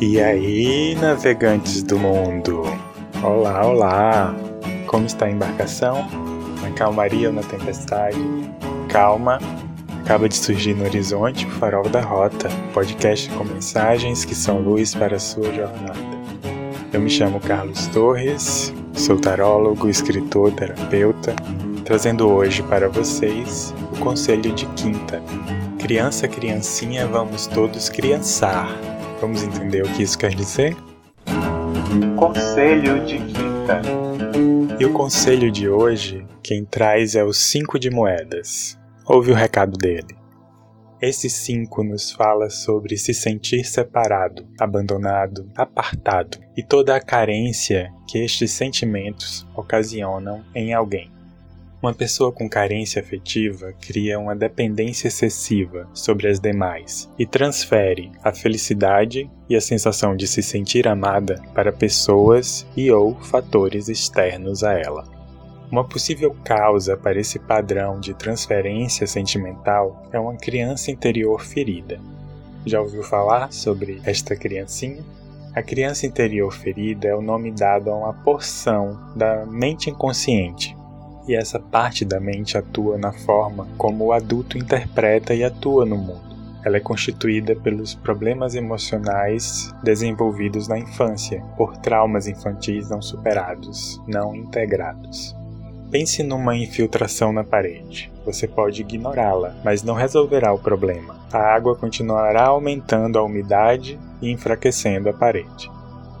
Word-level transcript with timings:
E 0.00 0.18
aí, 0.18 0.94
navegantes 0.94 1.82
do 1.82 1.98
mundo? 1.98 2.62
Olá, 3.22 3.66
olá! 3.66 4.34
Como 4.86 5.04
está 5.04 5.26
a 5.26 5.30
embarcação? 5.30 6.08
Na 6.62 6.70
calmaria 6.70 7.28
ou 7.28 7.34
na 7.34 7.42
tempestade? 7.42 8.16
Calma, 8.88 9.38
acaba 10.02 10.26
de 10.26 10.36
surgir 10.36 10.72
no 10.72 10.84
horizonte 10.84 11.44
o 11.44 11.50
Farol 11.50 11.86
da 11.90 12.00
Rota, 12.00 12.48
podcast 12.72 13.28
com 13.28 13.44
mensagens 13.44 14.24
que 14.24 14.34
são 14.34 14.62
luz 14.62 14.94
para 14.94 15.16
a 15.16 15.20
sua 15.20 15.52
jornada. 15.52 16.00
Eu 16.94 17.00
me 17.02 17.10
chamo 17.10 17.38
Carlos 17.38 17.86
Torres, 17.88 18.72
sou 18.94 19.18
tarólogo, 19.18 19.86
escritor, 19.86 20.50
terapeuta, 20.52 21.36
trazendo 21.84 22.26
hoje 22.26 22.62
para 22.62 22.88
vocês 22.88 23.74
o 23.92 23.98
conselho 24.00 24.50
de 24.54 24.64
quinta. 24.68 25.22
Criança, 25.78 26.26
criancinha, 26.26 27.06
vamos 27.06 27.46
todos 27.46 27.90
criançar. 27.90 28.66
Vamos 29.20 29.42
entender 29.42 29.82
o 29.82 29.92
que 29.92 30.02
isso 30.02 30.18
quer 30.18 30.34
dizer? 30.34 30.74
Conselho 32.16 33.04
de 33.04 33.18
quinta. 33.18 33.82
E 34.78 34.84
o 34.86 34.92
conselho 34.94 35.50
de 35.50 35.68
hoje, 35.68 36.26
quem 36.42 36.64
traz 36.64 37.14
é 37.14 37.22
o 37.22 37.32
cinco 37.32 37.78
de 37.78 37.90
moedas. 37.90 38.78
Ouve 39.04 39.30
o 39.30 39.34
recado 39.34 39.76
dele. 39.76 40.16
Esse 41.02 41.28
cinco 41.28 41.84
nos 41.84 42.10
fala 42.10 42.48
sobre 42.48 42.96
se 42.96 43.12
sentir 43.12 43.64
separado, 43.64 44.46
abandonado, 44.58 45.50
apartado 45.54 46.38
e 46.56 46.62
toda 46.62 46.96
a 46.96 47.00
carência 47.00 47.92
que 48.08 48.18
estes 48.18 48.50
sentimentos 48.52 49.46
ocasionam 49.54 50.42
em 50.54 50.72
alguém. 50.72 51.10
Uma 51.82 51.94
pessoa 51.94 52.30
com 52.30 52.46
carência 52.46 53.00
afetiva 53.00 53.72
cria 53.80 54.18
uma 54.18 54.36
dependência 54.36 55.08
excessiva 55.08 55.88
sobre 55.94 56.28
as 56.28 56.38
demais 56.38 57.08
e 57.18 57.24
transfere 57.24 58.12
a 58.22 58.34
felicidade 58.34 59.30
e 59.48 59.56
a 59.56 59.62
sensação 59.62 60.14
de 60.14 60.26
se 60.26 60.42
sentir 60.42 60.86
amada 60.86 61.42
para 61.54 61.72
pessoas 61.72 62.66
e 62.76 62.90
ou 62.90 63.18
fatores 63.20 63.88
externos 63.88 64.62
a 64.62 64.74
ela. 64.74 65.08
Uma 65.72 65.82
possível 65.82 66.36
causa 66.44 66.98
para 66.98 67.18
esse 67.18 67.38
padrão 67.38 67.98
de 67.98 68.12
transferência 68.12 69.06
sentimental 69.06 70.06
é 70.12 70.20
uma 70.20 70.36
criança 70.36 70.90
interior 70.90 71.40
ferida. 71.40 71.98
Já 72.66 72.78
ouviu 72.82 73.02
falar 73.02 73.50
sobre 73.54 74.02
esta 74.04 74.36
criancinha? 74.36 75.02
A 75.54 75.62
criança 75.62 76.04
interior 76.04 76.52
ferida 76.52 77.08
é 77.08 77.14
o 77.14 77.22
nome 77.22 77.50
dado 77.50 77.88
a 77.90 77.94
uma 77.94 78.12
porção 78.12 79.00
da 79.16 79.46
mente 79.46 79.88
inconsciente 79.88 80.78
e 81.30 81.36
essa 81.36 81.60
parte 81.60 82.04
da 82.04 82.18
mente 82.18 82.58
atua 82.58 82.98
na 82.98 83.12
forma 83.12 83.68
como 83.78 84.06
o 84.06 84.12
adulto 84.12 84.58
interpreta 84.58 85.32
e 85.32 85.44
atua 85.44 85.86
no 85.86 85.96
mundo. 85.96 86.28
Ela 86.64 86.78
é 86.78 86.80
constituída 86.80 87.54
pelos 87.54 87.94
problemas 87.94 88.56
emocionais 88.56 89.72
desenvolvidos 89.82 90.66
na 90.66 90.76
infância, 90.76 91.40
por 91.56 91.76
traumas 91.76 92.26
infantis 92.26 92.90
não 92.90 93.00
superados, 93.00 94.02
não 94.08 94.34
integrados. 94.34 95.36
Pense 95.88 96.22
numa 96.24 96.56
infiltração 96.56 97.32
na 97.32 97.44
parede. 97.44 98.12
Você 98.26 98.48
pode 98.48 98.82
ignorá-la, 98.82 99.54
mas 99.64 99.84
não 99.84 99.94
resolverá 99.94 100.52
o 100.52 100.58
problema. 100.58 101.16
A 101.32 101.38
água 101.38 101.76
continuará 101.76 102.46
aumentando 102.46 103.18
a 103.18 103.22
umidade 103.22 103.98
e 104.20 104.30
enfraquecendo 104.30 105.08
a 105.08 105.12
parede. 105.12 105.70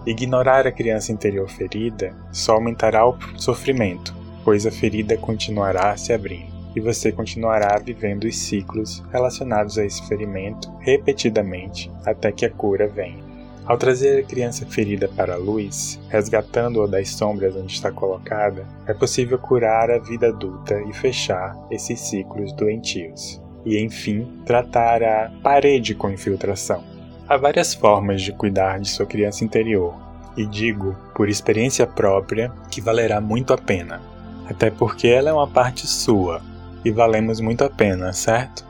Ignorar 0.06 0.68
a 0.68 0.72
criança 0.72 1.12
interior 1.12 1.48
ferida 1.48 2.14
só 2.32 2.54
aumentará 2.54 3.06
o 3.06 3.18
sofrimento, 3.36 4.19
pois 4.44 4.66
a 4.66 4.70
ferida 4.70 5.16
continuará 5.16 5.96
se 5.96 6.12
abrindo 6.12 6.60
e 6.74 6.80
você 6.80 7.10
continuará 7.10 7.78
vivendo 7.78 8.24
os 8.24 8.36
ciclos 8.36 9.02
relacionados 9.12 9.78
a 9.78 9.84
esse 9.84 10.06
ferimento 10.06 10.70
repetidamente 10.80 11.90
até 12.04 12.30
que 12.30 12.44
a 12.44 12.50
cura 12.50 12.86
venha. 12.86 13.28
Ao 13.66 13.76
trazer 13.76 14.20
a 14.20 14.26
criança 14.26 14.66
ferida 14.66 15.08
para 15.08 15.34
a 15.34 15.38
luz, 15.38 16.00
resgatando-a 16.08 16.86
das 16.86 17.10
sombras 17.10 17.54
onde 17.54 17.72
está 17.72 17.92
colocada, 17.92 18.66
é 18.86 18.94
possível 18.94 19.38
curar 19.38 19.90
a 19.90 19.98
vida 19.98 20.28
adulta 20.28 20.80
e 20.88 20.92
fechar 20.92 21.56
esses 21.70 22.00
ciclos 22.00 22.52
doentios. 22.52 23.40
E, 23.64 23.78
enfim, 23.78 24.26
tratar 24.46 25.02
a 25.02 25.30
parede 25.42 25.94
com 25.94 26.10
infiltração. 26.10 26.82
Há 27.28 27.36
várias 27.36 27.74
formas 27.74 28.22
de 28.22 28.32
cuidar 28.32 28.80
de 28.80 28.88
sua 28.88 29.06
criança 29.06 29.44
interior, 29.44 29.94
e 30.36 30.46
digo, 30.46 30.96
por 31.14 31.28
experiência 31.28 31.86
própria, 31.86 32.50
que 32.70 32.80
valerá 32.80 33.20
muito 33.20 33.52
a 33.52 33.58
pena 33.58 34.09
até 34.50 34.68
porque 34.68 35.06
ela 35.06 35.30
é 35.30 35.32
uma 35.32 35.46
parte 35.46 35.86
sua 35.86 36.42
e 36.84 36.90
valemos 36.90 37.40
muito 37.40 37.62
a 37.62 37.70
pena, 37.70 38.12
certo? 38.12 38.66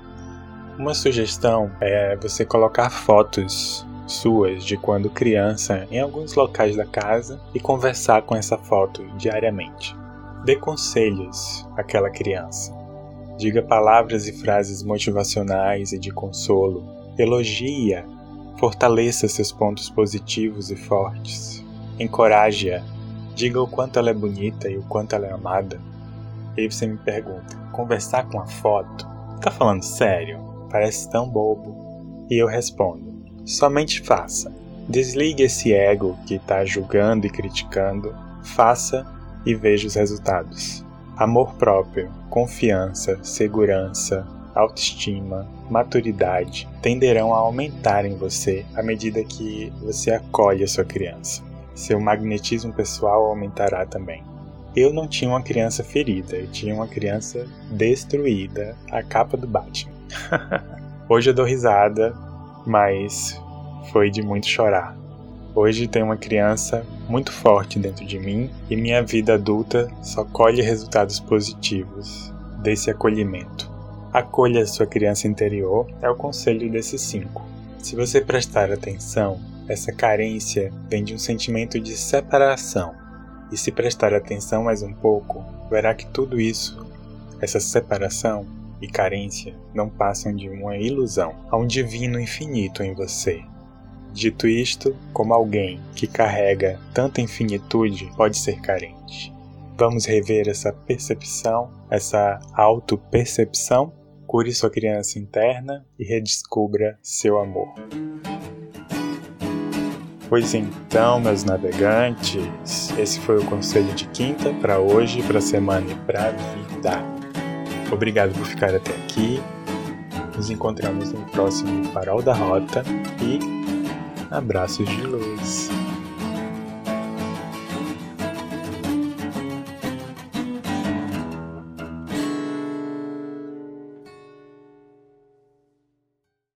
Uma 0.78 0.92
sugestão 0.92 1.70
é 1.80 2.16
você 2.16 2.44
colocar 2.44 2.90
fotos 2.90 3.86
suas 4.06 4.64
de 4.64 4.76
quando 4.76 5.08
criança 5.08 5.86
em 5.90 6.00
alguns 6.00 6.34
locais 6.34 6.76
da 6.76 6.84
casa 6.84 7.40
e 7.54 7.60
conversar 7.60 8.22
com 8.22 8.36
essa 8.36 8.58
foto 8.58 9.06
diariamente. 9.16 9.96
Dê 10.44 10.56
conselhos 10.56 11.66
àquela 11.76 12.10
criança. 12.10 12.72
Diga 13.38 13.62
palavras 13.62 14.26
e 14.26 14.32
frases 14.32 14.82
motivacionais 14.82 15.92
e 15.92 15.98
de 15.98 16.10
consolo. 16.10 16.84
Elogie-a. 17.16 18.04
Fortaleça 18.58 19.28
seus 19.28 19.50
pontos 19.50 19.88
positivos 19.88 20.70
e 20.70 20.76
fortes. 20.76 21.64
Encoraje-a 21.98 22.82
Diga 23.34 23.62
o 23.62 23.66
quanto 23.66 23.98
ela 23.98 24.10
é 24.10 24.14
bonita 24.14 24.68
e 24.68 24.76
o 24.76 24.82
quanto 24.82 25.14
ela 25.14 25.26
é 25.26 25.32
amada. 25.32 25.80
E 26.56 26.62
aí 26.62 26.70
você 26.70 26.86
me 26.86 26.98
pergunta: 26.98 27.56
conversar 27.72 28.28
com 28.28 28.40
a 28.40 28.46
foto? 28.46 29.06
Tá 29.40 29.50
falando 29.50 29.82
sério? 29.82 30.38
Parece 30.70 31.10
tão 31.10 31.28
bobo. 31.28 32.26
E 32.28 32.36
eu 32.36 32.46
respondo: 32.46 33.12
somente 33.44 34.00
faça. 34.02 34.52
Desligue 34.88 35.44
esse 35.44 35.72
ego 35.72 36.18
que 36.26 36.34
está 36.34 36.64
julgando 36.64 37.26
e 37.26 37.30
criticando. 37.30 38.14
Faça 38.42 39.06
e 39.46 39.54
veja 39.54 39.86
os 39.86 39.94
resultados. 39.94 40.84
Amor 41.16 41.54
próprio, 41.54 42.10
confiança, 42.28 43.18
segurança, 43.22 44.26
autoestima, 44.54 45.46
maturidade 45.70 46.68
tenderão 46.82 47.32
a 47.32 47.38
aumentar 47.38 48.04
em 48.04 48.16
você 48.16 48.64
à 48.74 48.82
medida 48.82 49.22
que 49.22 49.72
você 49.82 50.10
acolhe 50.10 50.64
a 50.64 50.68
sua 50.68 50.84
criança 50.84 51.49
seu 51.80 51.98
magnetismo 52.00 52.72
pessoal 52.72 53.24
aumentará 53.24 53.86
também. 53.86 54.22
Eu 54.76 54.92
não 54.92 55.08
tinha 55.08 55.30
uma 55.30 55.42
criança 55.42 55.82
ferida, 55.82 56.36
eu 56.36 56.46
tinha 56.46 56.74
uma 56.74 56.86
criança 56.86 57.46
destruída, 57.70 58.76
a 58.90 59.02
capa 59.02 59.36
do 59.36 59.46
Batman. 59.46 59.92
Hoje 61.08 61.30
eu 61.30 61.34
dou 61.34 61.44
risada, 61.44 62.14
mas 62.66 63.40
foi 63.90 64.10
de 64.10 64.22
muito 64.22 64.46
chorar. 64.46 64.96
Hoje 65.52 65.88
tem 65.88 66.02
uma 66.02 66.16
criança 66.16 66.86
muito 67.08 67.32
forte 67.32 67.78
dentro 67.80 68.06
de 68.06 68.18
mim 68.20 68.48
e 68.68 68.76
minha 68.76 69.02
vida 69.02 69.34
adulta 69.34 69.90
só 70.00 70.24
colhe 70.24 70.62
resultados 70.62 71.18
positivos 71.18 72.32
desse 72.62 72.88
acolhimento. 72.88 73.68
Acolha 74.12 74.64
sua 74.66 74.86
criança 74.86 75.26
interior 75.26 75.88
é 76.00 76.08
o 76.08 76.14
conselho 76.14 76.70
desses 76.70 77.00
cinco. 77.00 77.44
Se 77.78 77.96
você 77.96 78.20
prestar 78.20 78.70
atenção, 78.70 79.40
essa 79.70 79.92
carência 79.92 80.72
vem 80.88 81.04
de 81.04 81.14
um 81.14 81.18
sentimento 81.18 81.78
de 81.78 81.96
separação. 81.96 82.92
E 83.52 83.56
se 83.56 83.70
prestar 83.70 84.12
atenção 84.12 84.64
mais 84.64 84.82
um 84.82 84.92
pouco, 84.92 85.44
verá 85.70 85.94
que 85.94 86.06
tudo 86.06 86.40
isso, 86.40 86.84
essa 87.40 87.60
separação 87.60 88.44
e 88.82 88.88
carência, 88.88 89.54
não 89.72 89.88
passam 89.88 90.34
de 90.34 90.48
uma 90.48 90.76
ilusão. 90.76 91.34
Há 91.48 91.56
um 91.56 91.66
divino 91.66 92.18
infinito 92.18 92.82
em 92.82 92.94
você. 92.94 93.42
Dito 94.12 94.48
isto, 94.48 94.96
como 95.12 95.32
alguém 95.32 95.80
que 95.94 96.08
carrega 96.08 96.80
tanta 96.92 97.20
infinitude 97.20 98.10
pode 98.16 98.38
ser 98.38 98.60
carente. 98.60 99.32
Vamos 99.78 100.04
rever 100.04 100.48
essa 100.48 100.72
percepção, 100.72 101.70
essa 101.88 102.40
autopercepção? 102.54 103.92
Cure 104.26 104.52
sua 104.52 104.70
criança 104.70 105.18
interna 105.18 105.86
e 105.98 106.04
redescubra 106.04 106.98
seu 107.02 107.38
amor. 107.38 107.72
Pois 110.30 110.54
então, 110.54 111.18
meus 111.18 111.42
navegantes, 111.42 112.96
esse 112.96 113.18
foi 113.18 113.38
o 113.38 113.44
conselho 113.46 113.92
de 113.94 114.06
quinta 114.06 114.54
para 114.60 114.78
hoje, 114.78 115.24
para 115.24 115.40
semana 115.40 115.90
e 115.90 115.94
para 116.06 116.30
vida. 116.30 117.02
Obrigado 117.90 118.32
por 118.34 118.46
ficar 118.46 118.72
até 118.72 118.92
aqui. 118.92 119.42
Nos 120.36 120.48
encontramos 120.48 121.12
no 121.12 121.24
próximo 121.30 121.82
Farol 121.86 122.22
da 122.22 122.32
Rota 122.32 122.84
e 123.20 123.40
abraços 124.30 124.88
de 124.88 125.02
luz. 125.02 125.68